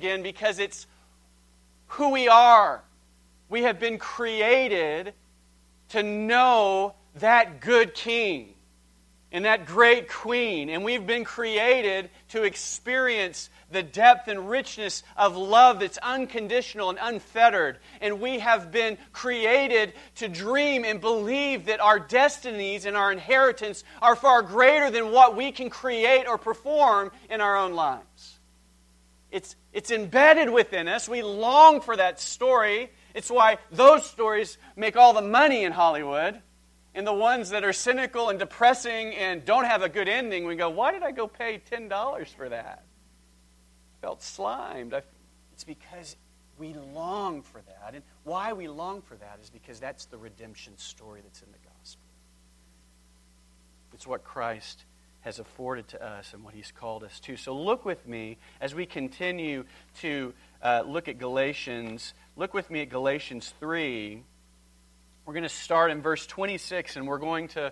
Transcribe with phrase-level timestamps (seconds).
[0.00, 0.86] again because it's
[1.88, 2.84] who we are.
[3.48, 5.12] We have been created
[5.88, 8.54] to know that good king
[9.32, 10.68] and that great queen.
[10.68, 16.98] And we've been created to experience the depth and richness of love that's unconditional and
[17.02, 17.78] unfettered.
[18.00, 23.82] And we have been created to dream and believe that our destinies and our inheritance
[24.00, 28.37] are far greater than what we can create or perform in our own lives.
[29.30, 31.08] It's, it's embedded within us.
[31.08, 32.90] We long for that story.
[33.14, 36.40] It's why those stories make all the money in Hollywood
[36.94, 40.56] and the ones that are cynical and depressing and don't have a good ending, we
[40.56, 42.84] go, why did I go pay $10 for that?
[42.84, 44.94] I felt slimed.
[44.94, 45.02] I,
[45.52, 46.16] it's because
[46.58, 47.94] we long for that.
[47.94, 51.68] And why we long for that is because that's the redemption story that's in the
[51.78, 52.02] gospel.
[53.92, 54.84] It's what Christ
[55.22, 57.36] has afforded to us and what he's called us to.
[57.36, 59.64] So look with me as we continue
[60.00, 60.32] to
[60.62, 62.14] uh, look at Galatians.
[62.36, 64.22] Look with me at Galatians 3
[65.28, 67.70] we're going to start in verse 26, and we're going to,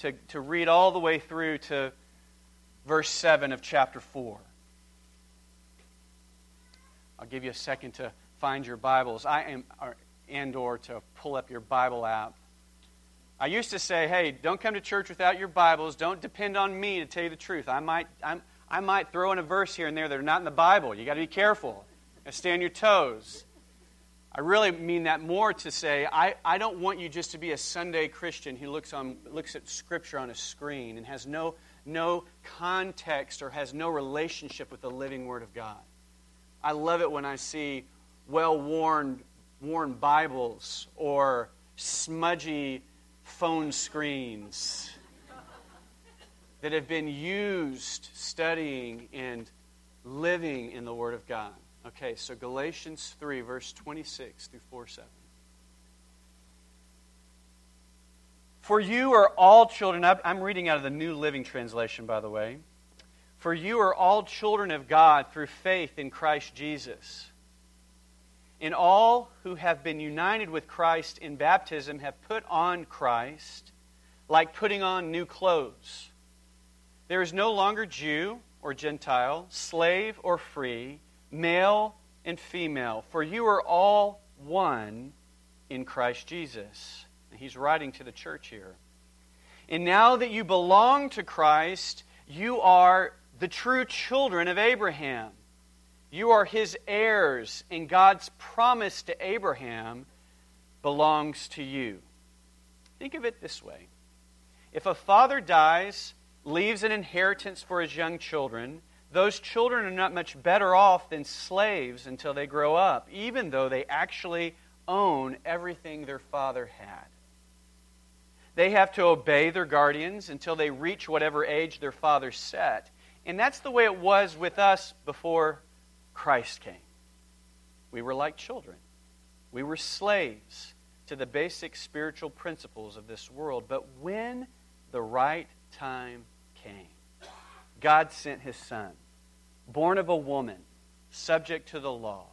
[0.00, 1.92] to, to read all the way through to
[2.84, 4.36] verse 7 of chapter 4.
[7.20, 8.10] I'll give you a second to
[8.40, 9.24] find your Bibles.
[9.24, 9.64] I am,
[10.28, 12.34] and or to pull up your Bible app.
[13.38, 15.94] I used to say, hey, don't come to church without your Bibles.
[15.94, 17.68] Don't depend on me to tell you the truth.
[17.68, 20.40] I might, I'm, I might throw in a verse here and there that are not
[20.40, 20.94] in the Bible.
[20.94, 21.84] you got to be careful.
[22.24, 23.44] And stay on your toes.
[24.32, 27.52] I really mean that more to say, I, I don't want you just to be
[27.52, 31.54] a Sunday Christian who looks, on, looks at Scripture on a screen and has no,
[31.84, 32.24] no
[32.58, 35.76] context or has no relationship with the living Word of God.
[36.64, 37.84] I love it when I see
[38.28, 39.22] well worn,
[39.60, 42.82] worn Bibles or smudgy
[43.26, 44.90] phone screens
[46.62, 49.50] that have been used studying and
[50.04, 51.52] living in the Word of God.
[51.86, 55.08] Okay, so Galatians 3, verse 26 through 4 7.
[58.62, 62.30] For you are all children, I'm reading out of the New Living Translation, by the
[62.30, 62.58] way.
[63.38, 67.26] For you are all children of God through faith in Christ Jesus.
[68.60, 73.72] And all who have been united with Christ in baptism have put on Christ
[74.28, 76.10] like putting on new clothes.
[77.08, 81.00] There is no longer Jew or Gentile, slave or free
[81.30, 81.94] male
[82.24, 85.12] and female, for you are all one
[85.70, 87.04] in Christ Jesus.
[87.34, 88.74] He's writing to the church here.
[89.68, 95.30] And now that you belong to Christ, you are the true children of Abraham.
[96.16, 100.06] You are his heirs, and God's promise to Abraham
[100.80, 102.00] belongs to you.
[102.98, 103.88] Think of it this way
[104.72, 108.80] if a father dies, leaves an inheritance for his young children,
[109.12, 113.68] those children are not much better off than slaves until they grow up, even though
[113.68, 114.54] they actually
[114.88, 117.08] own everything their father had.
[118.54, 122.90] They have to obey their guardians until they reach whatever age their father set.
[123.26, 125.60] And that's the way it was with us before
[126.16, 126.74] Christ came.
[127.90, 128.78] We were like children,
[129.52, 130.74] we were slaves
[131.08, 133.64] to the basic spiritual principles of this world.
[133.68, 134.48] But when
[134.92, 136.24] the right time
[136.54, 136.88] came,
[137.80, 138.92] God sent his son,
[139.68, 140.56] born of a woman,
[141.10, 142.26] subject to the law.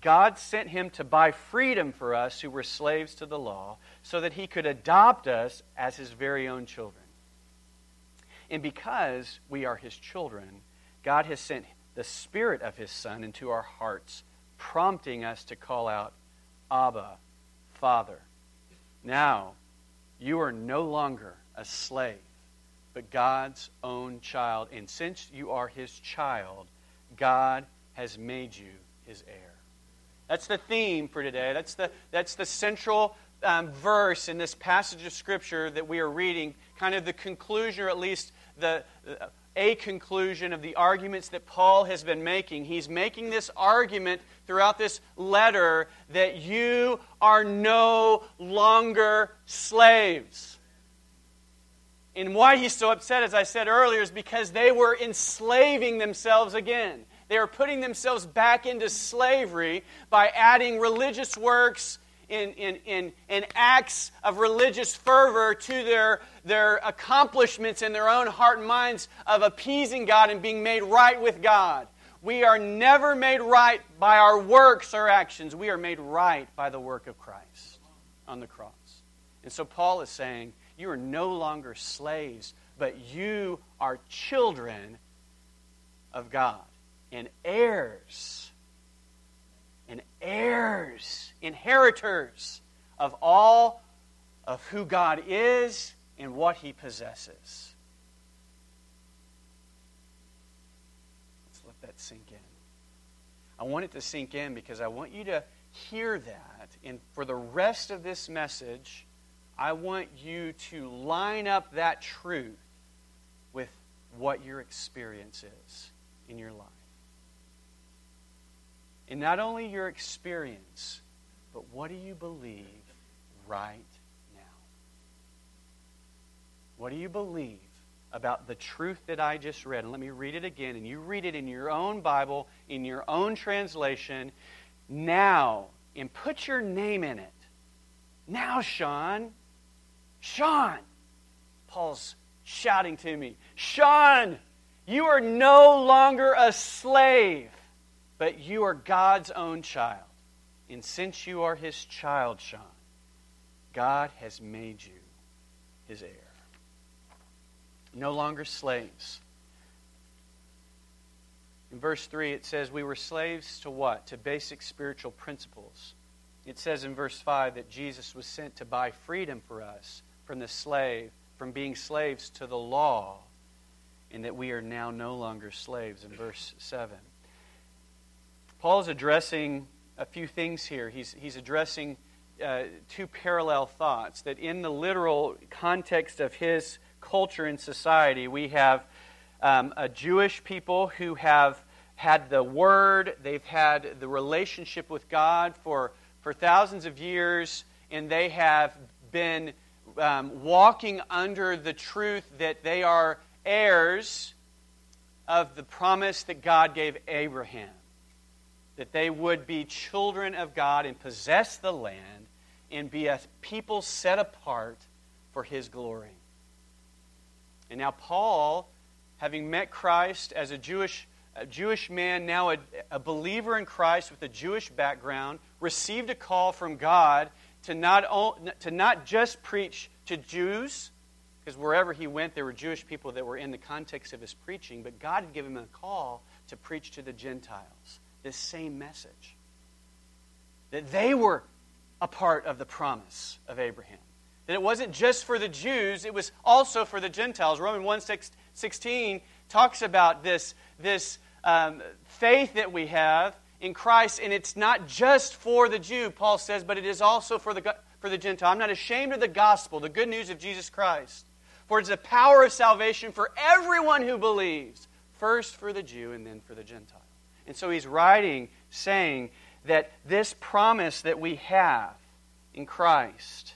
[0.00, 4.20] God sent him to buy freedom for us who were slaves to the law so
[4.20, 7.04] that he could adopt us as his very own children.
[8.48, 10.62] And because we are his children,
[11.02, 14.24] God has sent the Spirit of his Son into our hearts,
[14.58, 16.12] prompting us to call out,
[16.70, 17.16] Abba,
[17.74, 18.20] Father.
[19.02, 19.52] Now,
[20.18, 22.18] you are no longer a slave
[22.94, 24.68] but God's own child.
[24.72, 26.66] And since you are his child,
[27.16, 27.64] God
[27.94, 28.70] has made you
[29.06, 29.54] his heir.
[30.28, 31.52] That's the theme for today.
[31.52, 36.10] That's the, that's the central um, verse in this passage of Scripture that we are
[36.10, 38.84] reading, kind of the conclusion, or at least the,
[39.56, 42.64] a conclusion of the arguments that Paul has been making.
[42.64, 50.58] He's making this argument throughout this letter that you are no longer slaves.
[52.16, 56.54] And why he's so upset, as I said earlier, is because they were enslaving themselves
[56.54, 57.04] again.
[57.28, 61.98] They were putting themselves back into slavery by adding religious works
[62.30, 68.26] in, in, in, in acts of religious fervor to their, their accomplishments in their own
[68.28, 71.88] heart and minds of appeasing God and being made right with God.
[72.22, 75.56] We are never made right by our works or actions.
[75.56, 77.78] We are made right by the work of Christ
[78.28, 78.72] on the cross.
[79.42, 84.98] And so Paul is saying, you are no longer slaves, but you are children
[86.12, 86.60] of God
[87.12, 88.49] and heirs
[90.20, 92.60] heirs, inheritors
[92.98, 93.82] of all
[94.46, 97.74] of who God is and what he possesses.
[101.46, 102.38] Let's let that sink in.
[103.58, 106.68] I want it to sink in because I want you to hear that.
[106.84, 109.06] And for the rest of this message,
[109.58, 112.58] I want you to line up that truth
[113.52, 113.68] with
[114.18, 115.90] what your experience is
[116.28, 116.66] in your life.
[119.10, 121.02] And not only your experience,
[121.52, 122.64] but what do you believe
[123.48, 123.80] right
[124.34, 124.40] now?
[126.76, 127.58] What do you believe
[128.12, 129.82] about the truth that I just read?
[129.82, 130.76] And let me read it again.
[130.76, 134.30] And you read it in your own Bible, in your own translation,
[134.88, 135.66] now,
[135.96, 137.32] and put your name in it.
[138.28, 139.32] Now, Sean.
[140.20, 140.78] Sean.
[141.66, 142.14] Paul's
[142.44, 144.38] shouting to me, Sean,
[144.86, 147.50] you are no longer a slave,
[148.20, 150.04] but you are God's own child.
[150.68, 152.60] And since you are his child, Sean,
[153.72, 155.00] God has made you
[155.88, 156.10] his heir.
[157.94, 159.20] No longer slaves.
[161.72, 164.08] In verse 3, it says, We were slaves to what?
[164.08, 165.94] To basic spiritual principles.
[166.44, 170.40] It says in verse 5 that Jesus was sent to buy freedom for us from
[170.40, 173.20] the slave from being slaves to the law,
[174.10, 176.98] and that we are now no longer slaves, in verse 7.
[178.60, 179.66] Paul is addressing
[179.96, 180.90] a few things here.
[180.90, 181.96] He's, he's addressing
[182.44, 188.48] uh, two parallel thoughts that, in the literal context of his culture and society, we
[188.48, 188.84] have
[189.40, 191.58] um, a Jewish people who have
[191.96, 198.10] had the Word, they've had the relationship with God for, for thousands of years, and
[198.10, 198.76] they have
[199.10, 199.54] been
[199.96, 204.34] um, walking under the truth that they are heirs
[205.26, 207.70] of the promise that God gave Abraham.
[208.80, 212.28] That they would be children of God and possess the land
[212.70, 214.78] and be a people set apart
[215.34, 216.16] for his glory.
[217.68, 218.70] And now, Paul,
[219.18, 221.06] having met Christ as a Jewish,
[221.36, 222.56] a Jewish man, now a,
[222.90, 227.28] a believer in Christ with a Jewish background, received a call from God
[227.64, 228.04] to not,
[228.60, 230.90] to not just preach to Jews,
[231.44, 234.32] because wherever he went, there were Jewish people that were in the context of his
[234.32, 238.78] preaching, but God had given him a call to preach to the Gentiles this same
[238.78, 239.36] message.
[240.70, 241.42] That they were
[242.00, 243.98] a part of the promise of Abraham.
[244.46, 247.60] That it wasn't just for the Jews, it was also for the Gentiles.
[247.60, 248.18] Romans 1
[248.54, 254.88] 16 talks about this, this um, faith that we have in Christ, and it's not
[254.88, 258.50] just for the Jew, Paul says, but it is also for the, for the Gentile.
[258.50, 261.26] I'm not ashamed of the gospel, the good news of Jesus Christ.
[261.68, 264.88] For it's the power of salvation for everyone who believes,
[265.18, 267.00] first for the Jew and then for the Gentile.
[267.50, 269.30] And so he's writing, saying
[269.64, 271.96] that this promise that we have
[272.54, 273.54] in Christ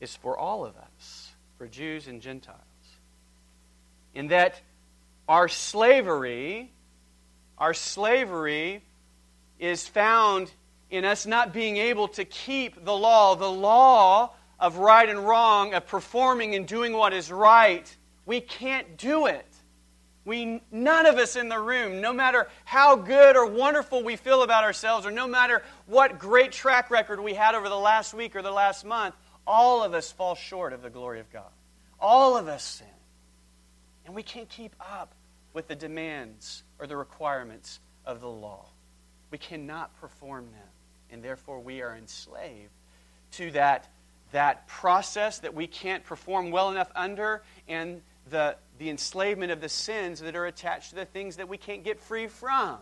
[0.00, 2.60] is for all of us, for Jews and Gentiles.
[4.14, 4.60] In that
[5.26, 6.70] our slavery
[7.56, 8.82] our slavery
[9.58, 10.50] is found
[10.90, 15.72] in us not being able to keep the law, the law of right and wrong,
[15.72, 17.96] of performing and doing what is right.
[18.26, 19.45] We can't do it.
[20.26, 24.42] We, none of us in the room, no matter how good or wonderful we feel
[24.42, 28.34] about ourselves, or no matter what great track record we had over the last week
[28.34, 29.14] or the last month,
[29.46, 31.48] all of us fall short of the glory of God.
[32.00, 32.88] All of us sin.
[34.04, 35.14] And we can't keep up
[35.54, 38.66] with the demands or the requirements of the law.
[39.30, 40.68] We cannot perform them,
[41.12, 42.72] and therefore we are enslaved
[43.32, 43.86] to that,
[44.32, 49.68] that process that we can't perform well enough under and the, the enslavement of the
[49.68, 52.78] sins that are attached to the things that we can't get free from.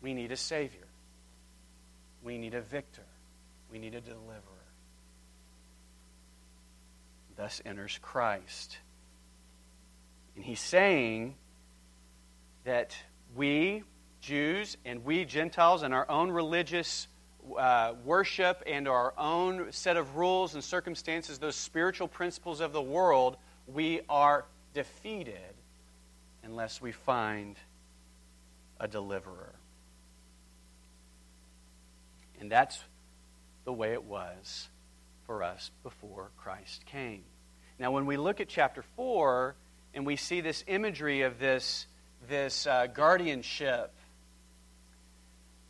[0.00, 0.86] We need a Savior.
[2.22, 3.04] We need a victor.
[3.70, 4.40] We need a deliverer.
[7.36, 8.78] Thus enters Christ.
[10.36, 11.36] And he's saying
[12.64, 12.96] that
[13.34, 13.82] we,
[14.20, 17.08] Jews, and we, Gentiles, in our own religious
[17.56, 22.82] uh, worship and our own set of rules and circumstances, those spiritual principles of the
[22.82, 24.44] world, we are
[24.74, 25.54] defeated
[26.42, 27.56] unless we find
[28.78, 29.54] a deliverer.
[32.40, 32.78] And that's
[33.64, 34.68] the way it was
[35.26, 37.22] for us before Christ came.
[37.78, 39.54] Now, when we look at chapter 4
[39.94, 41.86] and we see this imagery of this
[42.28, 43.94] this uh, guardianship,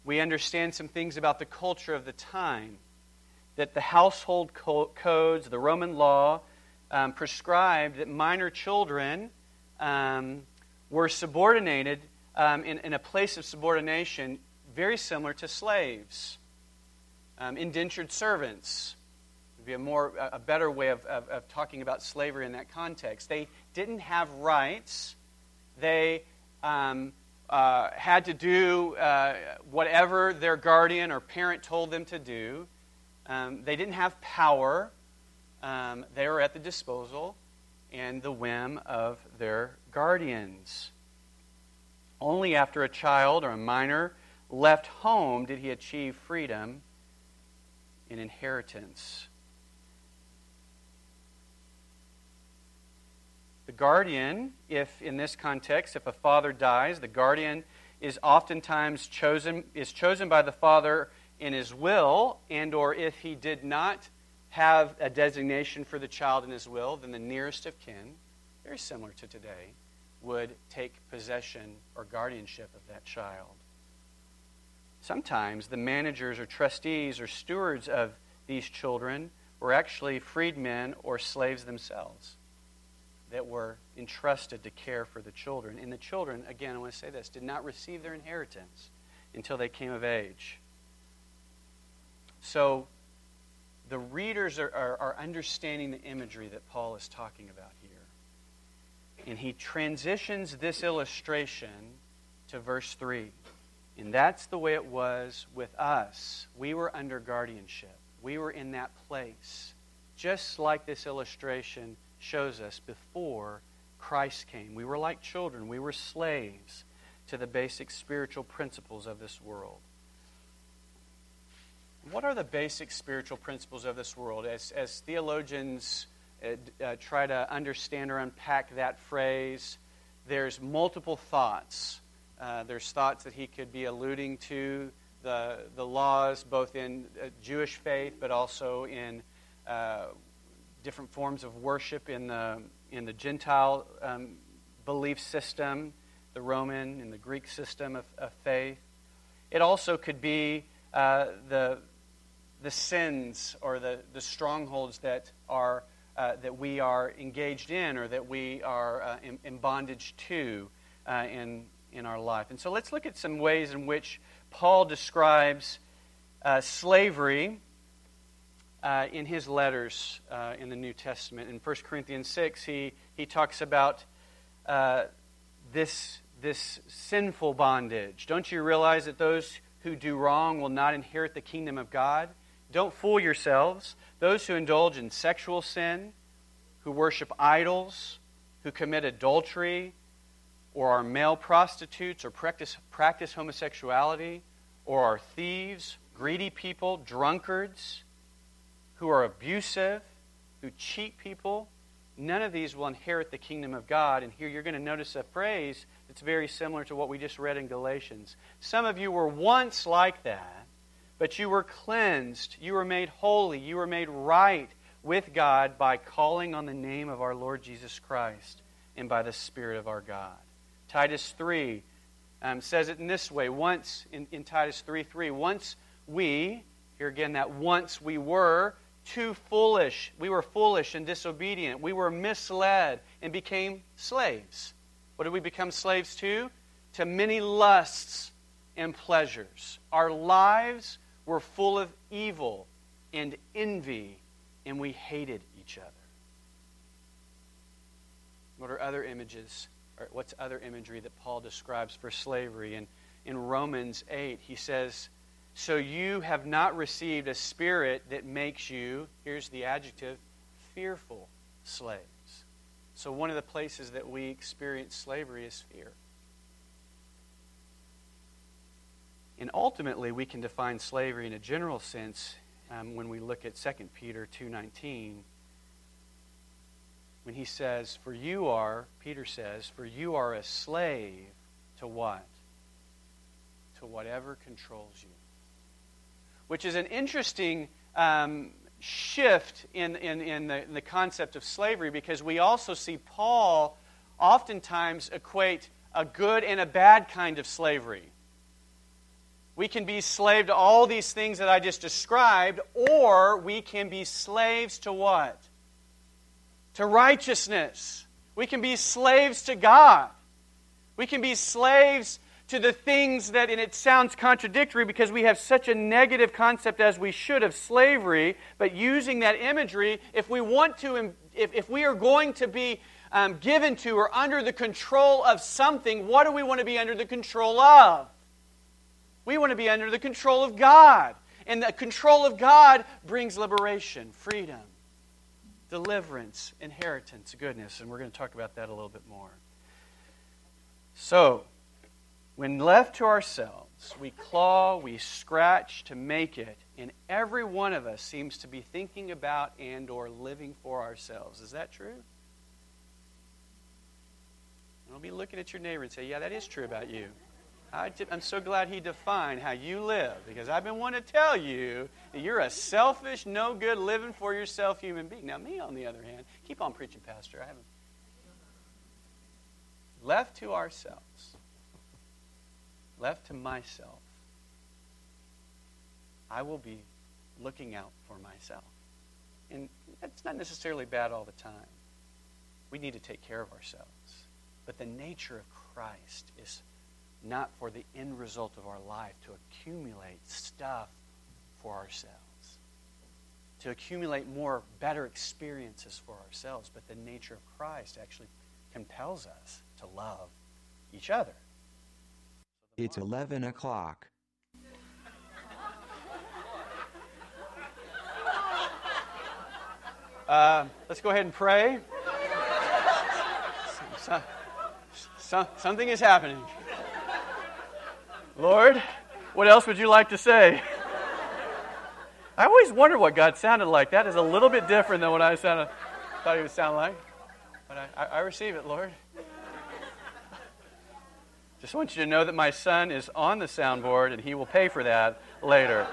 [0.04, 2.78] we understand some things about the culture of the time.
[3.56, 6.40] That the household co- codes, the Roman law,
[6.90, 9.30] um, prescribed that minor children
[9.78, 10.42] um,
[10.88, 12.00] were subordinated
[12.34, 14.38] um, in, in, a place of subordination
[14.74, 16.38] very similar to slaves,
[17.38, 18.96] um, indentured servants.
[19.58, 22.70] Would be a more a better way of, of, of talking about slavery in that
[22.70, 23.28] context.
[23.28, 25.16] They didn't have rights.
[25.80, 26.22] They
[26.62, 27.12] um,
[27.50, 29.34] uh, had to do uh,
[29.70, 32.66] whatever their guardian or parent told them to do.
[33.26, 34.92] Um, they didn't have power.
[35.62, 37.36] Um, they were at the disposal
[37.92, 40.92] and the whim of their guardians.
[42.20, 44.14] Only after a child or a minor
[44.48, 46.82] left home did he achieve freedom
[48.10, 49.26] and inheritance.
[53.70, 57.62] The guardian, if in this context, if a father dies, the guardian
[58.00, 61.08] is oftentimes chosen is chosen by the father
[61.38, 64.08] in his will, and or if he did not
[64.48, 68.16] have a designation for the child in his will, then the nearest of kin,
[68.64, 69.74] very similar to today,
[70.20, 73.54] would take possession or guardianship of that child.
[75.00, 78.14] Sometimes the managers or trustees or stewards of
[78.48, 82.34] these children were actually freedmen or slaves themselves
[83.30, 85.78] that were entrusted to care for the children.
[85.78, 88.90] And the children, again, I want to say this, did not receive their inheritance
[89.34, 90.58] until they came of age.
[92.40, 92.88] So
[93.88, 97.90] the readers are, are, are understanding the imagery that Paul is talking about here.
[99.26, 101.70] And he transitions this illustration
[102.48, 103.30] to verse 3.
[103.98, 106.46] And that's the way it was with us.
[106.56, 109.74] We were under guardianship, we were in that place.
[110.16, 113.60] Just like this illustration shows us before
[113.98, 114.74] Christ came.
[114.74, 116.84] We were like children, we were slaves
[117.28, 119.78] to the basic spiritual principles of this world.
[122.10, 124.46] What are the basic spiritual principles of this world?
[124.46, 126.06] As, as theologians
[126.42, 129.78] uh, uh, try to understand or unpack that phrase,
[130.26, 132.00] there's multiple thoughts.
[132.40, 134.90] Uh, there's thoughts that he could be alluding to
[135.22, 139.22] the, the laws, both in uh, Jewish faith, but also in
[139.66, 140.06] uh,
[140.82, 144.36] different forms of worship in the, in the Gentile um,
[144.84, 145.92] belief system,
[146.34, 148.78] the Roman and the Greek system of, of faith.
[149.50, 151.78] It also could be uh, the,
[152.62, 155.84] the sins or the, the strongholds that, are,
[156.16, 160.68] uh, that we are engaged in or that we are uh, in, in, bondage to
[161.06, 162.46] uh, in, in our life.
[162.50, 164.20] And so let's look at some ways in which
[164.50, 165.78] Paul describes
[166.42, 167.60] uh, slavery
[168.82, 171.50] uh, in his letters uh, in the New Testament.
[171.50, 174.04] In 1 Corinthians 6, he, he talks about
[174.66, 175.04] uh,
[175.72, 178.26] this, this sinful bondage.
[178.26, 182.30] Don't you realize that those who do wrong will not inherit the kingdom of God?
[182.72, 183.96] Don't fool yourselves.
[184.18, 186.12] Those who indulge in sexual sin,
[186.80, 188.18] who worship idols,
[188.62, 189.94] who commit adultery,
[190.72, 194.42] or are male prostitutes, or practice, practice homosexuality,
[194.84, 198.04] or are thieves, greedy people, drunkards,
[199.00, 200.02] who are abusive,
[200.60, 201.68] who cheat people,
[202.18, 204.22] none of these will inherit the kingdom of God.
[204.22, 207.38] And here you're going to notice a phrase that's very similar to what we just
[207.38, 208.36] read in Galatians.
[208.60, 210.66] Some of you were once like that,
[211.18, 214.68] but you were cleansed, you were made holy, you were made right
[215.02, 218.60] with God by calling on the name of our Lord Jesus Christ
[218.98, 220.36] and by the Spirit of our God.
[220.88, 221.82] Titus 3
[222.42, 225.76] um, says it in this way once in, in Titus 3 3, once
[226.06, 226.62] we,
[226.98, 228.74] here again, that once we were
[229.14, 230.12] too foolish.
[230.18, 231.80] We were foolish and disobedient.
[231.80, 234.74] We were misled and became slaves.
[235.16, 236.50] What did we become slaves to?
[236.94, 238.32] To many lusts
[238.76, 239.78] and pleasures.
[239.92, 242.66] Our lives were full of evil
[243.12, 244.16] and envy,
[244.64, 245.90] and we hated each other.
[248.58, 249.68] What are other images?
[249.98, 252.74] Or what's other imagery that Paul describes for slavery?
[252.74, 252.86] And
[253.24, 255.08] in Romans 8, he says,
[255.60, 260.16] so you have not received a spirit that makes you, here's the adjective,
[260.74, 261.28] fearful
[261.64, 262.44] slaves.
[262.94, 265.92] So one of the places that we experience slavery is fear.
[269.38, 272.34] And ultimately, we can define slavery in a general sense
[272.70, 275.16] um, when we look at 2 Peter 2.19
[277.24, 281.26] when he says, For you are, Peter says, for you are a slave
[281.80, 282.24] to what?
[283.80, 285.10] To whatever controls you
[286.50, 291.90] which is an interesting um, shift in, in, in, the, in the concept of slavery
[291.90, 293.78] because we also see Paul
[294.18, 298.10] oftentimes equate a good and a bad kind of slavery.
[299.54, 303.88] We can be slave to all these things that I just described, or we can
[303.88, 305.40] be slaves to what?
[306.74, 308.04] To righteousness.
[308.34, 310.10] We can be slaves to God.
[310.96, 312.18] We can be slaves
[312.50, 316.80] to the things that, and it sounds contradictory because we have such a negative concept
[316.80, 321.70] as we should of slavery, but using that imagery, if we want to, if, if
[321.70, 322.80] we are going to be
[323.12, 326.78] um, given to or under the control of something, what do we want to be
[326.78, 328.08] under the control of?
[329.24, 331.14] We want to be under the control of God.
[331.46, 334.60] And the control of God brings liberation, freedom,
[335.68, 337.80] deliverance, inheritance, goodness.
[337.80, 339.30] And we're going to talk about that a little bit more.
[340.94, 341.44] So,
[342.40, 347.86] when left to ourselves, we claw, we scratch to make it, and every one of
[347.86, 351.42] us seems to be thinking about and or living for ourselves.
[351.42, 352.02] Is that true?
[354.90, 357.10] Don't be looking at your neighbor and say, "Yeah, that is true about you."
[357.74, 361.36] I am so glad he defined how you live because I've been wanting to tell
[361.36, 365.26] you that you're a selfish, no good, living for yourself human being.
[365.26, 367.42] Now, me, on the other hand, keep on preaching, Pastor.
[367.42, 367.66] I haven't.
[370.02, 371.36] Left to ourselves,
[373.00, 373.98] left to myself,
[376.30, 376.78] I will be
[377.40, 378.64] looking out for myself.
[379.50, 379.68] And
[380.00, 381.52] that's not necessarily bad all the time.
[382.70, 383.88] We need to take care of ourselves.
[384.66, 386.62] But the nature of Christ is
[387.24, 390.88] not for the end result of our life to accumulate stuff
[391.62, 392.14] for ourselves,
[393.60, 396.70] to accumulate more better experiences for ourselves.
[396.72, 398.28] But the nature of Christ actually
[398.72, 400.28] compels us to love
[400.92, 401.34] each other.
[402.82, 404.08] It's 11 o'clock.
[410.26, 411.78] Uh, let's go ahead and pray.
[413.98, 414.22] So,
[415.18, 416.38] so, something is happening.
[418.38, 418.82] Lord,
[419.34, 420.62] what else would you like to say?
[422.38, 423.90] I always wonder what God sounded like.
[423.90, 425.68] That is a little bit different than what I sounded,
[426.24, 426.96] thought he would sound like.
[427.68, 428.90] But I, I, I receive it, Lord.
[431.60, 434.46] Just want you to know that my son is on the soundboard and he will
[434.46, 435.86] pay for that later.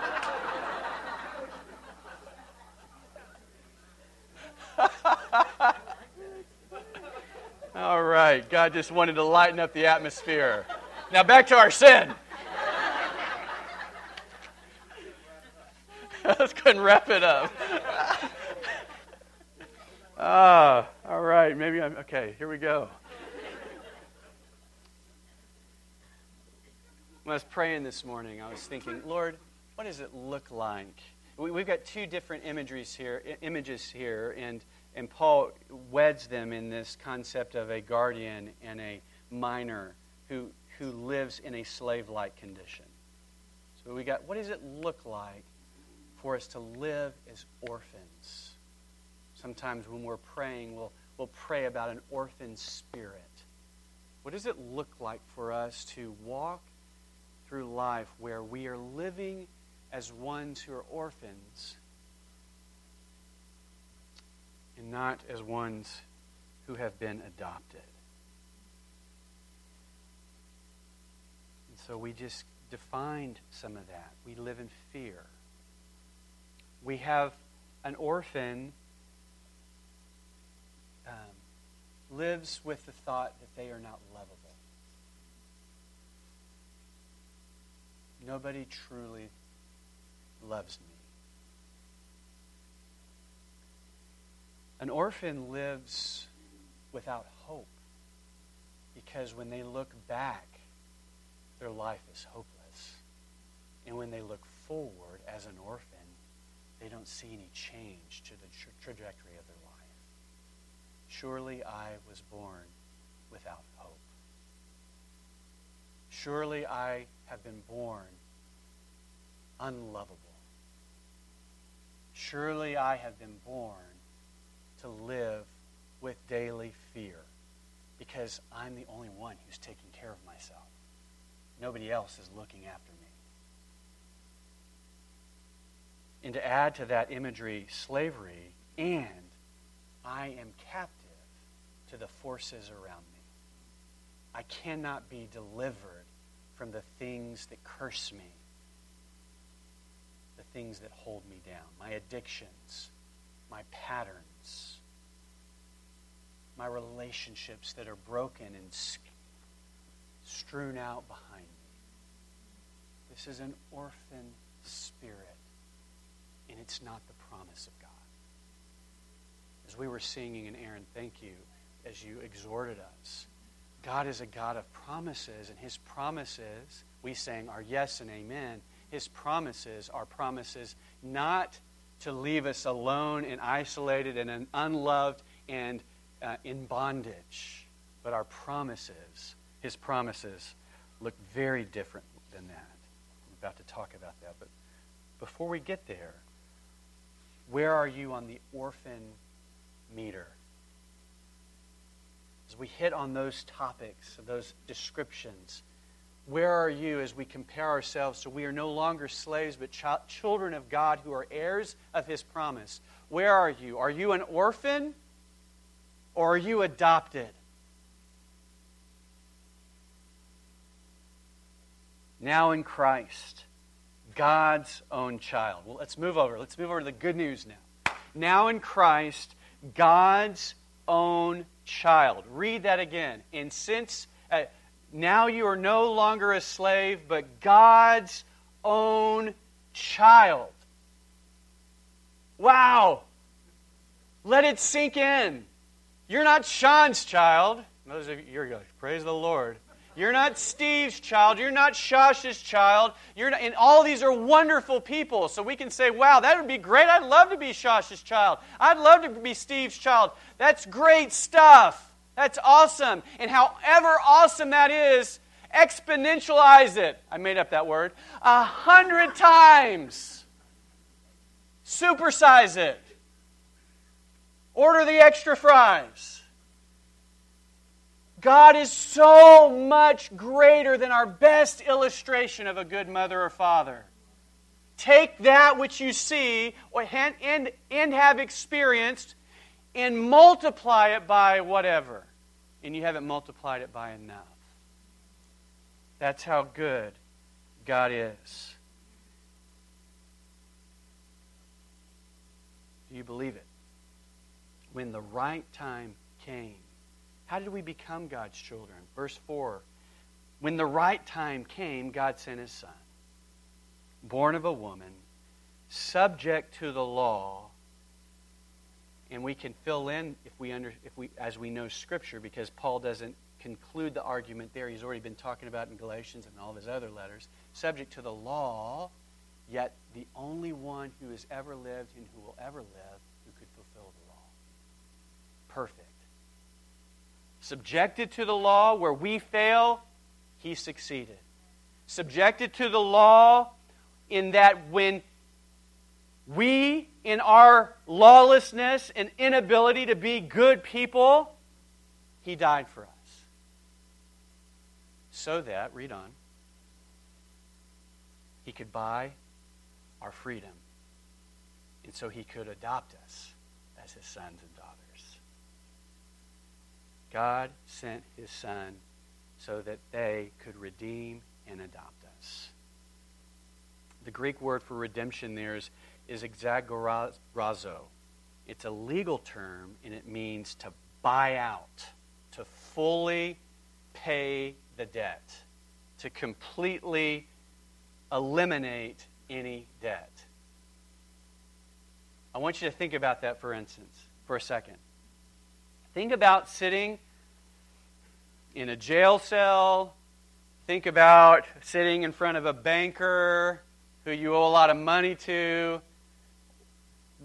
[7.76, 8.50] All right.
[8.50, 10.66] God just wanted to lighten up the atmosphere.
[11.12, 12.14] Now back to our sin.
[16.26, 17.52] Let's go and wrap it up.
[20.18, 21.58] ah, all right.
[21.58, 22.36] Maybe I'm okay.
[22.38, 22.88] Here we go.
[27.28, 29.36] When I was praying this morning, I was thinking, Lord,
[29.76, 31.02] what does it look like?
[31.36, 34.64] We, have got two different imageries here, images here, and,
[34.96, 35.52] and Paul
[35.92, 39.96] weds them in this concept of a guardian and a minor
[40.30, 42.86] who, who lives in a slave like condition.
[43.84, 45.44] So we got what does it look like
[46.22, 48.52] for us to live as orphans.
[49.34, 53.20] Sometimes when we're praying, we'll, we'll pray about an orphan spirit.
[54.22, 56.62] What does it look like for us to walk
[57.48, 59.48] through life where we are living
[59.92, 61.78] as ones who are orphans
[64.78, 66.02] and not as ones
[66.66, 67.82] who have been adopted?
[71.70, 74.12] And so we just defined some of that.
[74.26, 75.24] We live in fear
[76.84, 77.34] we have
[77.84, 78.72] an orphan
[81.08, 81.14] um,
[82.10, 84.37] lives with the thought that they are not lovable.
[88.28, 89.30] Nobody truly
[90.44, 90.96] loves me.
[94.82, 96.28] An orphan lives
[96.92, 97.70] without hope
[98.94, 100.60] because when they look back,
[101.60, 102.96] their life is hopeless.
[103.86, 105.98] And when they look forward as an orphan,
[106.82, 109.78] they don't see any change to the tra- trajectory of their life.
[111.08, 112.66] Surely I was born
[113.32, 113.77] without hope.
[116.28, 118.10] Surely I have been born
[119.62, 120.18] unlovable.
[122.12, 123.96] Surely I have been born
[124.82, 125.46] to live
[126.02, 127.22] with daily fear
[127.98, 130.68] because I'm the only one who's taking care of myself.
[131.62, 133.08] Nobody else is looking after me.
[136.26, 139.08] And to add to that imagery, slavery, and
[140.04, 141.08] I am captive
[141.90, 143.22] to the forces around me.
[144.36, 146.04] I cannot be delivered
[146.58, 148.34] from the things that curse me,
[150.38, 152.90] the things that hold me down, my addictions,
[153.50, 154.78] my patterns,
[156.58, 158.76] my relationships that are broken and
[160.24, 161.70] strewn out behind me.
[163.12, 165.38] This is an orphan spirit
[166.50, 167.90] and it's not the promise of God.
[169.68, 171.34] As we were singing, and Aaron, thank you
[171.86, 173.28] as you exhorted us.
[173.88, 178.60] God is a God of promises, and His promises, we sang, are yes and amen.
[178.92, 181.58] His promises are promises not
[182.02, 185.82] to leave us alone and isolated and unloved and
[186.22, 187.66] uh, in bondage,
[188.04, 190.54] but our promises, His promises,
[191.00, 192.68] look very different than that.
[192.68, 194.50] I'm about to talk about that, but
[195.22, 196.14] before we get there,
[197.50, 199.14] where are you on the orphan
[199.96, 200.28] meter?
[202.48, 205.64] As we hit on those topics, those descriptions,
[206.28, 209.86] where are you as we compare ourselves so we are no longer slaves but ch-
[210.08, 212.82] children of God who are heirs of His promise?
[213.10, 213.78] Where are you?
[213.78, 214.94] Are you an orphan
[216.16, 217.30] or are you adopted?
[222.20, 223.46] Now in Christ,
[224.16, 225.64] God's own child.
[225.66, 226.40] Well, let's move over.
[226.40, 227.94] Let's move over to the good news now.
[228.16, 229.36] Now in Christ,
[229.76, 230.56] God's
[230.88, 232.24] own child.
[232.32, 233.22] Read that again.
[233.32, 234.44] And since uh,
[234.92, 238.24] now you are no longer a slave, but God's
[238.64, 239.36] own
[239.74, 240.50] child.
[242.38, 243.04] Wow.
[244.24, 245.46] Let it sink in.
[246.08, 247.62] You're not Sean's child.
[247.86, 249.58] Those of you, you're going, praise the Lord.
[249.98, 251.40] You're not Steve's child.
[251.40, 252.92] You're not Shash's child.
[253.16, 255.28] You're not, and all these are wonderful people.
[255.28, 256.86] So we can say, wow, that would be great.
[256.86, 258.38] I'd love to be Shash's child.
[258.60, 260.12] I'd love to be Steve's child.
[260.38, 261.84] That's great stuff.
[262.16, 263.02] That's awesome.
[263.18, 265.20] And however awesome that is,
[265.56, 267.00] exponentialize it.
[267.12, 267.92] I made up that word.
[268.22, 270.26] A hundred times.
[271.66, 272.80] Supersize it.
[274.54, 276.22] Order the extra fries.
[278.20, 283.86] God is so much greater than our best illustration of a good mother or father.
[284.76, 286.56] Take that which you see
[287.22, 289.16] and, and have experienced
[289.76, 292.06] and multiply it by whatever.
[292.64, 294.26] And you haven't multiplied it by enough.
[296.00, 296.94] That's how good
[297.66, 298.56] God is.
[302.90, 303.46] Do you believe it?
[304.74, 306.56] When the right time came,
[307.28, 308.78] how did we become God's children?
[308.96, 309.62] Verse 4
[310.40, 312.70] When the right time came, God sent his son,
[314.04, 314.92] born of a woman,
[315.70, 317.44] subject to the law.
[319.10, 322.50] And we can fill in if we under, if we as we know Scripture, because
[322.50, 324.68] Paul doesn't conclude the argument there.
[324.68, 327.30] He's already been talking about in Galatians and all of his other letters.
[327.54, 328.90] Subject to the law,
[329.50, 333.48] yet the only one who has ever lived and who will ever live who could
[333.56, 334.24] fulfill the law.
[335.48, 335.87] Perfect
[337.48, 339.80] Subjected to the law where we fail,
[340.40, 341.18] he succeeded.
[341.86, 343.52] Subjected to the law
[344.10, 345.02] in that when
[346.28, 351.34] we, in our lawlessness and inability to be good people,
[352.20, 353.26] he died for us.
[355.12, 356.10] So that, read on,
[358.44, 359.12] he could buy
[360.02, 360.52] our freedom.
[361.86, 363.34] And so he could adopt us
[363.82, 364.57] as his sons and daughters.
[367.12, 368.76] God sent his Son
[369.38, 372.50] so that they could redeem and adopt us.
[374.04, 375.70] The Greek word for redemption there is,
[376.08, 377.82] is exagorazo.
[378.48, 381.86] It's a legal term, and it means to buy out,
[382.32, 383.38] to fully
[383.94, 385.36] pay the debt,
[386.00, 387.28] to completely
[388.12, 390.12] eliminate any debt.
[392.34, 394.78] I want you to think about that for instance, for a second.
[395.98, 397.00] Think about sitting
[398.54, 399.96] in a jail cell.
[400.68, 403.64] Think about sitting in front of a banker
[404.06, 405.82] who you owe a lot of money to.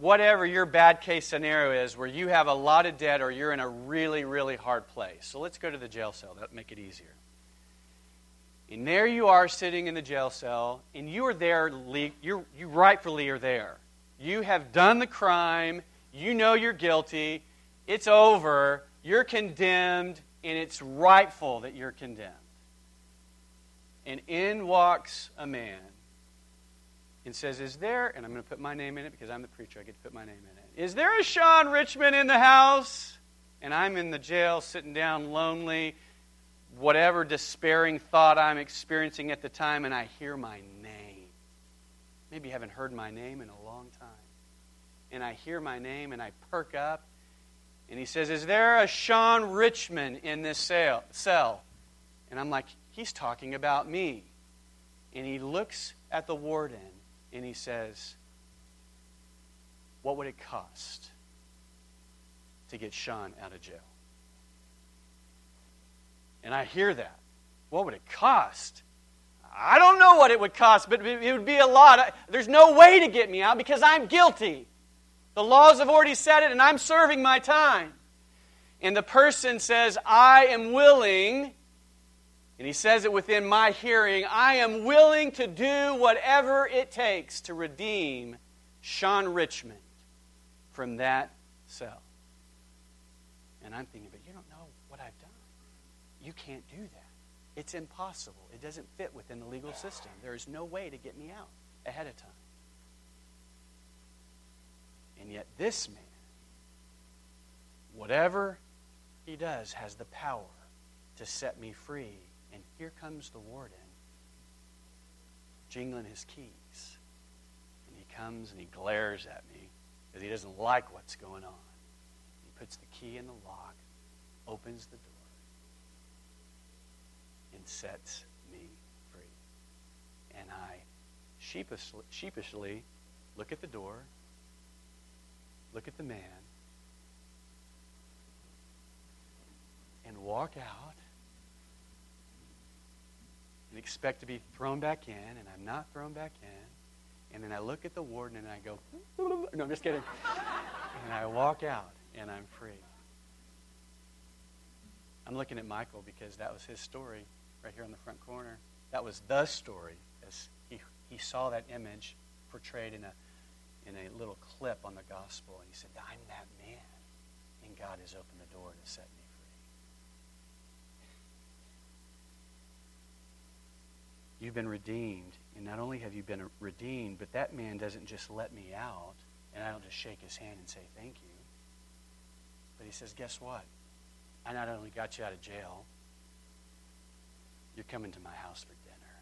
[0.00, 3.52] Whatever your bad case scenario is, where you have a lot of debt or you're
[3.52, 5.18] in a really, really hard place.
[5.20, 6.34] So let's go to the jail cell.
[6.40, 7.14] That'll make it easier.
[8.70, 11.70] And there you are sitting in the jail cell, and you are there,
[12.22, 13.76] you you rightfully are there.
[14.18, 17.42] You have done the crime, you know you're guilty,
[17.86, 18.84] it's over.
[19.02, 22.32] You're condemned, and it's rightful that you're condemned.
[24.06, 25.80] And in walks a man
[27.24, 29.42] and says, Is there, and I'm going to put my name in it because I'm
[29.42, 30.84] the preacher, I get to put my name in it.
[30.84, 33.18] Is there a Sean Richmond in the house?
[33.60, 35.94] And I'm in the jail sitting down lonely,
[36.78, 41.28] whatever despairing thought I'm experiencing at the time, and I hear my name.
[42.32, 44.08] Maybe you haven't heard my name in a long time.
[45.12, 47.04] And I hear my name and I perk up
[47.88, 51.62] and he says, Is there a Sean Richmond in this cell?
[52.30, 54.24] And I'm like, He's talking about me.
[55.14, 56.78] And he looks at the warden
[57.32, 58.14] and he says,
[60.02, 61.08] What would it cost
[62.70, 63.76] to get Sean out of jail?
[66.44, 67.18] And I hear that.
[67.70, 68.82] What would it cost?
[69.54, 72.14] I don't know what it would cost, but it would be a lot.
[72.28, 74.66] There's no way to get me out because I'm guilty.
[75.34, 77.92] The laws have already said it, and I'm serving my time.
[78.80, 81.52] And the person says, I am willing,
[82.58, 87.42] and he says it within my hearing, I am willing to do whatever it takes
[87.42, 88.36] to redeem
[88.80, 89.78] Sean Richmond
[90.72, 91.32] from that
[91.66, 92.02] cell.
[93.64, 95.30] And I'm thinking, but you don't know what I've done.
[96.20, 97.06] You can't do that.
[97.54, 98.48] It's impossible.
[98.52, 100.10] It doesn't fit within the legal system.
[100.22, 101.48] There is no way to get me out
[101.86, 102.30] ahead of time.
[105.22, 105.98] And yet, this man,
[107.94, 108.58] whatever
[109.24, 110.42] he does, has the power
[111.16, 112.18] to set me free.
[112.52, 113.76] And here comes the warden,
[115.68, 116.98] jingling his keys.
[117.88, 119.70] And he comes and he glares at me
[120.10, 121.52] because he doesn't like what's going on.
[122.44, 123.74] He puts the key in the lock,
[124.48, 125.12] opens the door
[127.54, 128.70] and sets me
[129.12, 129.22] free.
[130.36, 130.78] And I
[131.38, 132.82] sheepishly, sheepishly
[133.36, 134.02] look at the door,
[135.74, 136.20] look at the man,
[140.04, 140.94] and walk out
[143.70, 147.34] and expect to be thrown back in, and I'm not thrown back in.
[147.34, 148.78] And then I look at the warden and I go,
[149.18, 150.02] no, I'm just kidding.
[151.04, 152.70] and I walk out and I'm free.
[155.26, 157.24] I'm looking at Michael because that was his story
[157.64, 158.58] right here on the front corner.
[158.90, 162.16] That was the story as he, he saw that image
[162.50, 163.12] portrayed in a,
[163.86, 165.56] in a little clip on the gospel.
[165.60, 166.78] And he said, I'm that man.
[167.64, 169.22] And God has opened the door to set me
[174.38, 174.46] free.
[174.46, 175.36] You've been redeemed.
[175.56, 179.14] And not only have you been redeemed, but that man doesn't just let me out,
[179.54, 181.30] and I don't just shake his hand and say thank you.
[182.78, 183.64] But he says, Guess what?
[184.44, 185.84] I not only got you out of jail,
[187.76, 189.14] you're coming to my house for dinner.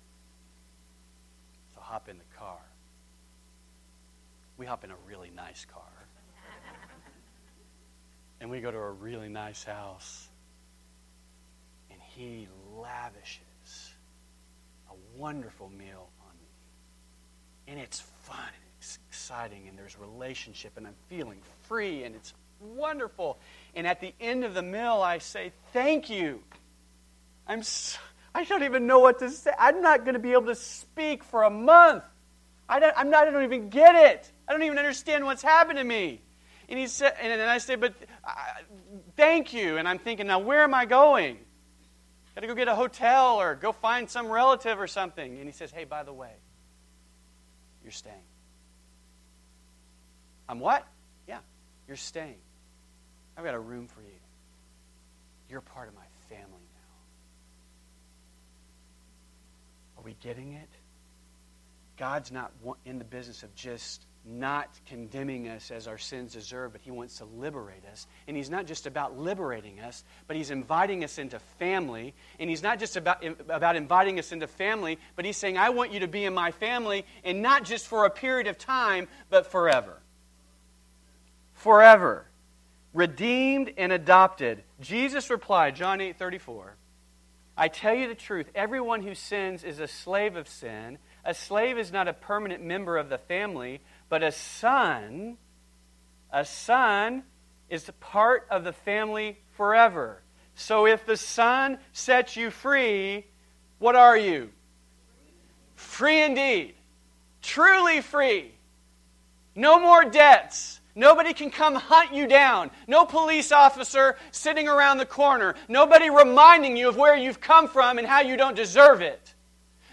[1.74, 2.58] So hop in the car.
[4.60, 6.06] We hop in a really nice car.
[8.42, 10.28] and we go to a really nice house.
[11.90, 12.46] And he
[12.76, 13.94] lavishes
[14.90, 17.72] a wonderful meal on me.
[17.72, 22.34] And it's fun and it's exciting and there's relationship and I'm feeling free and it's
[22.60, 23.38] wonderful.
[23.74, 26.42] And at the end of the meal, I say, Thank you.
[27.46, 27.98] I'm so,
[28.34, 29.52] I don't even know what to say.
[29.58, 32.04] I'm not going to be able to speak for a month.
[32.70, 34.30] I don't, I'm not, I don't even get it.
[34.48, 36.22] I don't even understand what's happened to me.
[36.68, 37.94] And he said, and then I say, but
[39.16, 39.76] thank you.
[39.76, 41.38] And I'm thinking, now where am I going?
[42.36, 45.36] Got to go get a hotel or go find some relative or something.
[45.36, 46.30] And he says, hey, by the way,
[47.82, 48.14] you're staying.
[50.48, 50.86] I'm what?
[51.26, 51.38] Yeah,
[51.88, 52.38] you're staying.
[53.36, 54.08] I've got a room for you.
[55.48, 56.80] You're part of my family now.
[59.98, 60.68] Are we getting it?
[62.00, 62.50] God's not
[62.86, 67.18] in the business of just not condemning us as our sins deserve, but He wants
[67.18, 68.06] to liberate us.
[68.26, 72.14] And He's not just about liberating us, but He's inviting us into family.
[72.38, 75.92] And He's not just about, about inviting us into family, but He's saying, I want
[75.92, 79.48] you to be in my family, and not just for a period of time, but
[79.48, 80.00] forever.
[81.52, 82.24] Forever.
[82.94, 84.62] Redeemed and adopted.
[84.80, 86.76] Jesus replied, John 8 34.
[87.58, 90.96] I tell you the truth everyone who sins is a slave of sin.
[91.24, 95.36] A slave is not a permanent member of the family, but a son,
[96.32, 97.24] a son
[97.68, 100.22] is part of the family forever.
[100.54, 103.26] So if the son sets you free,
[103.78, 104.50] what are you?
[105.74, 106.74] Free indeed.
[107.42, 108.52] Truly free.
[109.54, 110.80] No more debts.
[110.94, 112.70] Nobody can come hunt you down.
[112.86, 115.54] No police officer sitting around the corner.
[115.68, 119.29] Nobody reminding you of where you've come from and how you don't deserve it.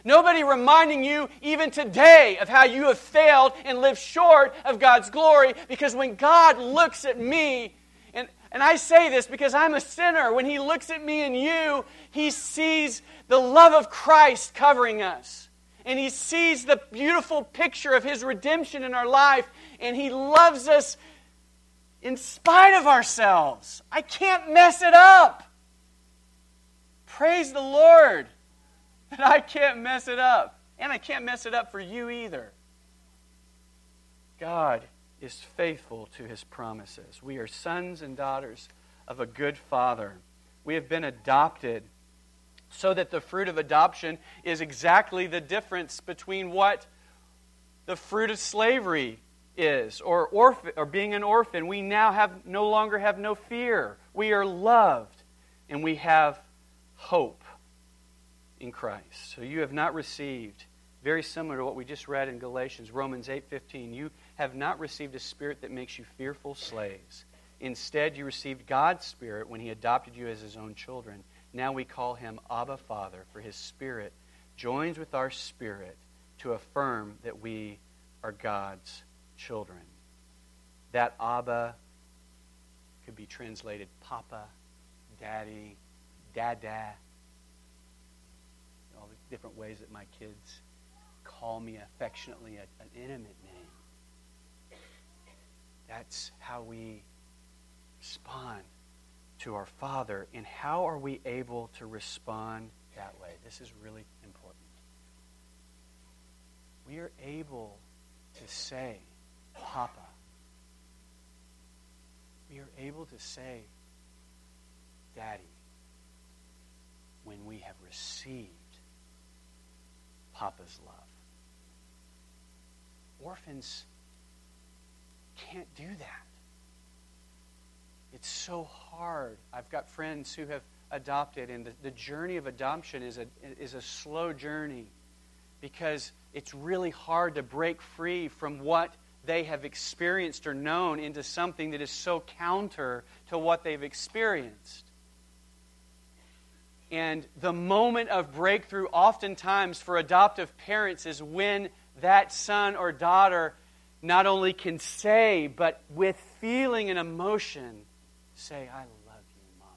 [0.07, 5.09] Nobody reminding you, even today, of how you have failed and lived short of God's
[5.09, 5.53] glory.
[5.67, 7.75] Because when God looks at me,
[8.13, 11.37] and, and I say this because I'm a sinner, when He looks at me and
[11.37, 15.49] you, He sees the love of Christ covering us.
[15.83, 19.45] And He sees the beautiful picture of His redemption in our life
[19.81, 20.95] and He loves us
[22.01, 23.81] in spite of ourselves.
[23.91, 25.43] I can't mess it up.
[27.07, 28.27] Praise the Lord
[29.09, 30.59] that I can't mess it up.
[30.79, 32.51] And I can't mess it up for you either.
[34.39, 34.83] God
[35.19, 37.23] is faithful to his promises.
[37.23, 38.69] We are sons and daughters
[39.07, 40.17] of a good father.
[40.63, 41.83] We have been adopted
[42.69, 46.85] so that the fruit of adoption is exactly the difference between what
[47.85, 49.19] the fruit of slavery
[49.55, 53.97] is, or, or being an orphan, we now have no longer have no fear.
[54.13, 55.23] We are loved
[55.69, 56.39] and we have
[56.95, 57.41] hope
[58.59, 59.35] in Christ.
[59.35, 60.65] So you have not received
[61.03, 63.93] very similar to what we just read in Galatians, Romans 8:15.
[63.93, 67.25] You have not received a spirit that makes you fearful slaves.
[67.59, 71.23] Instead, you received God's spirit when he adopted you as his own children.
[71.53, 74.13] Now we call him Abba Father, for his spirit
[74.55, 75.97] joins with our spirit
[76.39, 77.79] to affirm that we
[78.23, 79.03] are God's
[79.37, 79.81] children.
[80.91, 81.75] That Abba
[83.05, 84.43] could be translated Papa,
[85.19, 85.77] Daddy,
[86.33, 86.93] Dada,
[89.29, 90.61] different ways that my kids
[91.23, 94.79] call me affectionately an intimate name.
[95.87, 97.03] That's how we
[97.99, 98.61] respond
[99.39, 100.27] to our Father.
[100.33, 103.29] And how are we able to respond that way?
[103.43, 104.55] This is really important.
[106.87, 107.77] We are able
[108.35, 108.97] to say,
[109.53, 109.91] Papa.
[112.51, 113.61] We are able to say,
[115.15, 115.43] Daddy,
[117.25, 118.51] when we have received
[120.38, 120.95] Papa's love.
[123.19, 123.86] Orphans
[125.52, 126.26] can't do that.
[128.13, 129.38] It's so hard.
[129.52, 133.26] I've got friends who have adopted, and the, the journey of adoption is a,
[133.60, 134.88] is a slow journey
[135.62, 138.93] because it's really hard to break free from what
[139.26, 144.87] they have experienced or known into something that is so counter to what they've experienced.
[146.89, 151.69] And the moment of breakthrough, oftentimes for adoptive parents, is when
[152.02, 153.56] that son or daughter
[154.02, 157.82] not only can say, but with feeling and emotion,
[158.36, 159.76] say, I love you, Mommy.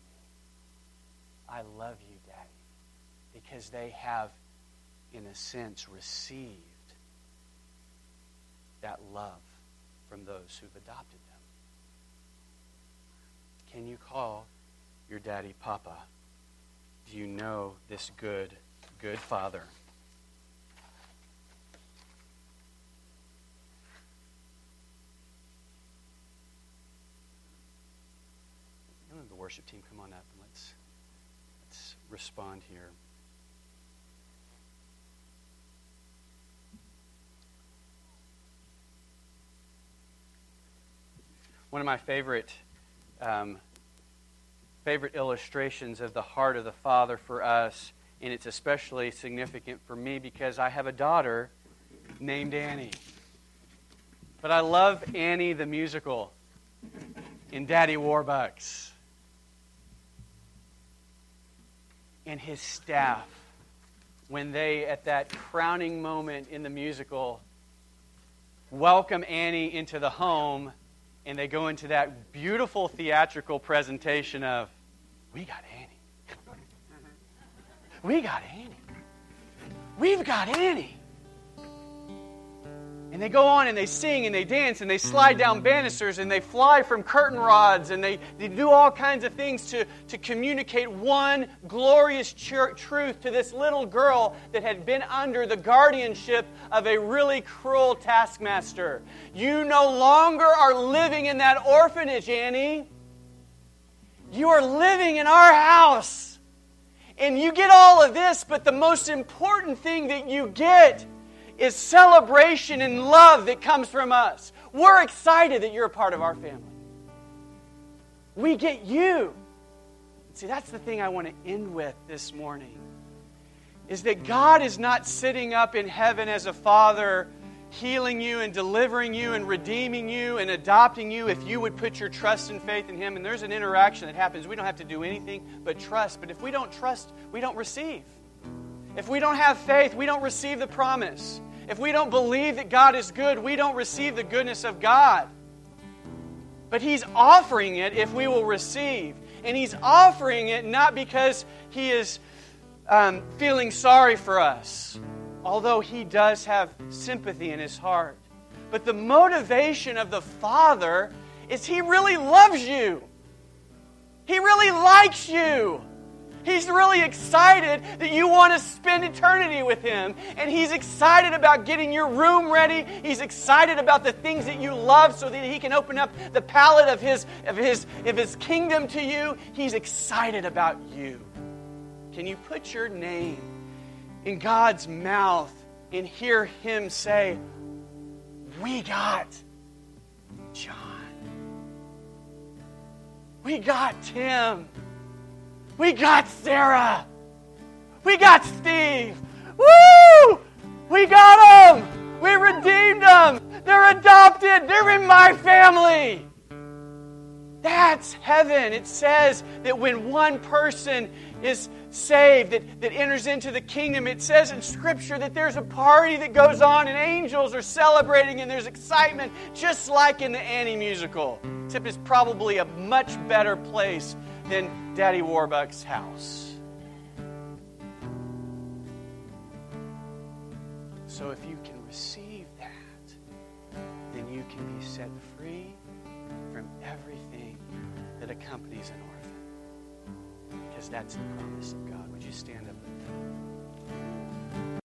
[1.49, 2.38] I love you, Daddy.
[3.33, 4.31] Because they have,
[5.12, 6.59] in a sense, received
[8.83, 9.40] that love
[10.09, 11.38] from those who've adopted them.
[13.73, 14.46] Can you call
[15.09, 15.96] your daddy Papa?
[17.12, 18.57] You know this good,
[19.01, 19.64] good Father?
[29.29, 30.73] The worship team, come on up and let's,
[31.66, 32.90] let's respond here.
[41.70, 42.53] One of my favorite
[43.20, 43.59] um,
[44.84, 49.94] favorite illustrations of the heart of the Father for us, and it's especially significant for
[49.94, 51.50] me because I have a daughter
[52.18, 52.92] named Annie.
[54.40, 56.32] But I love Annie the musical
[57.52, 58.90] in Daddy Warbucks.
[62.24, 63.26] And his staff,
[64.28, 67.40] when they, at that crowning moment in the musical,
[68.70, 70.72] welcome Annie into the home
[71.26, 74.68] and they go into that beautiful theatrical presentation of,
[75.35, 76.37] We got Annie.
[78.02, 78.76] we got Annie.
[79.98, 80.99] We've got Annie.
[83.12, 86.18] And they go on and they sing and they dance and they slide down banisters
[86.18, 89.85] and they fly from curtain rods and they, they do all kinds of things to,
[90.09, 95.57] to communicate one glorious tr- truth to this little girl that had been under the
[95.57, 99.03] guardianship of a really cruel taskmaster.
[99.35, 102.88] You no longer are living in that orphanage, Annie.
[104.33, 106.38] You are living in our house.
[107.18, 111.05] And you get all of this, but the most important thing that you get
[111.61, 114.53] is celebration and love that comes from us.
[114.73, 116.62] We're excited that you're a part of our family.
[118.35, 119.35] We get you.
[120.35, 122.79] See, that's the thing I want to end with this morning.
[123.88, 127.29] Is that God is not sitting up in heaven as a father
[127.70, 132.01] healing you and delivering you and redeeming you and adopting you if you would put
[132.01, 133.16] your trust and faith in Him.
[133.16, 134.46] And there's an interaction that happens.
[134.46, 136.20] We don't have to do anything but trust.
[136.20, 138.03] But if we don't trust, we don't receive.
[138.96, 141.40] If we don't have faith, we don't receive the promise.
[141.70, 145.28] If we don't believe that God is good, we don't receive the goodness of God.
[146.68, 149.14] But He's offering it if we will receive.
[149.44, 152.18] And He's offering it not because He is
[152.88, 154.98] um, feeling sorry for us,
[155.44, 158.18] although He does have sympathy in His heart.
[158.73, 161.12] But the motivation of the Father
[161.48, 163.00] is He really loves you,
[164.25, 165.83] He really likes you.
[166.44, 170.14] He's really excited that you want to spend eternity with Him.
[170.36, 172.84] And He's excited about getting your room ready.
[173.02, 176.42] He's excited about the things that you love so that He can open up the
[176.42, 179.36] palette of His, of his, of his kingdom to you.
[179.52, 181.20] He's excited about you.
[182.12, 183.40] Can you put your name
[184.24, 185.52] in God's mouth
[185.92, 187.38] and hear Him say,
[188.62, 189.28] We got
[190.52, 190.74] John.
[193.42, 194.68] We got Tim.
[195.81, 197.06] We got Sarah.
[198.04, 199.16] We got Steve!
[199.56, 200.38] Woo!
[200.90, 202.20] We got them!
[202.20, 203.40] We redeemed them!
[203.64, 204.68] They're adopted!
[204.68, 206.26] They're in my family!
[207.62, 208.74] That's heaven.
[208.74, 211.10] It says that when one person
[211.42, 215.62] is saved, that, that enters into the kingdom, it says in Scripture that there's a
[215.62, 220.40] party that goes on and angels are celebrating and there's excitement, just like in the
[220.40, 221.40] Annie musical.
[221.64, 224.14] Except it's probably a much better place
[224.51, 226.55] than Daddy Warbucks' house.
[231.07, 233.79] So if you can receive that,
[234.13, 235.73] then you can be set free
[236.53, 237.59] from everything
[238.19, 240.67] that accompanies an orphan.
[240.69, 242.11] Because that's the promise of God.
[242.11, 242.69] Would you stand up?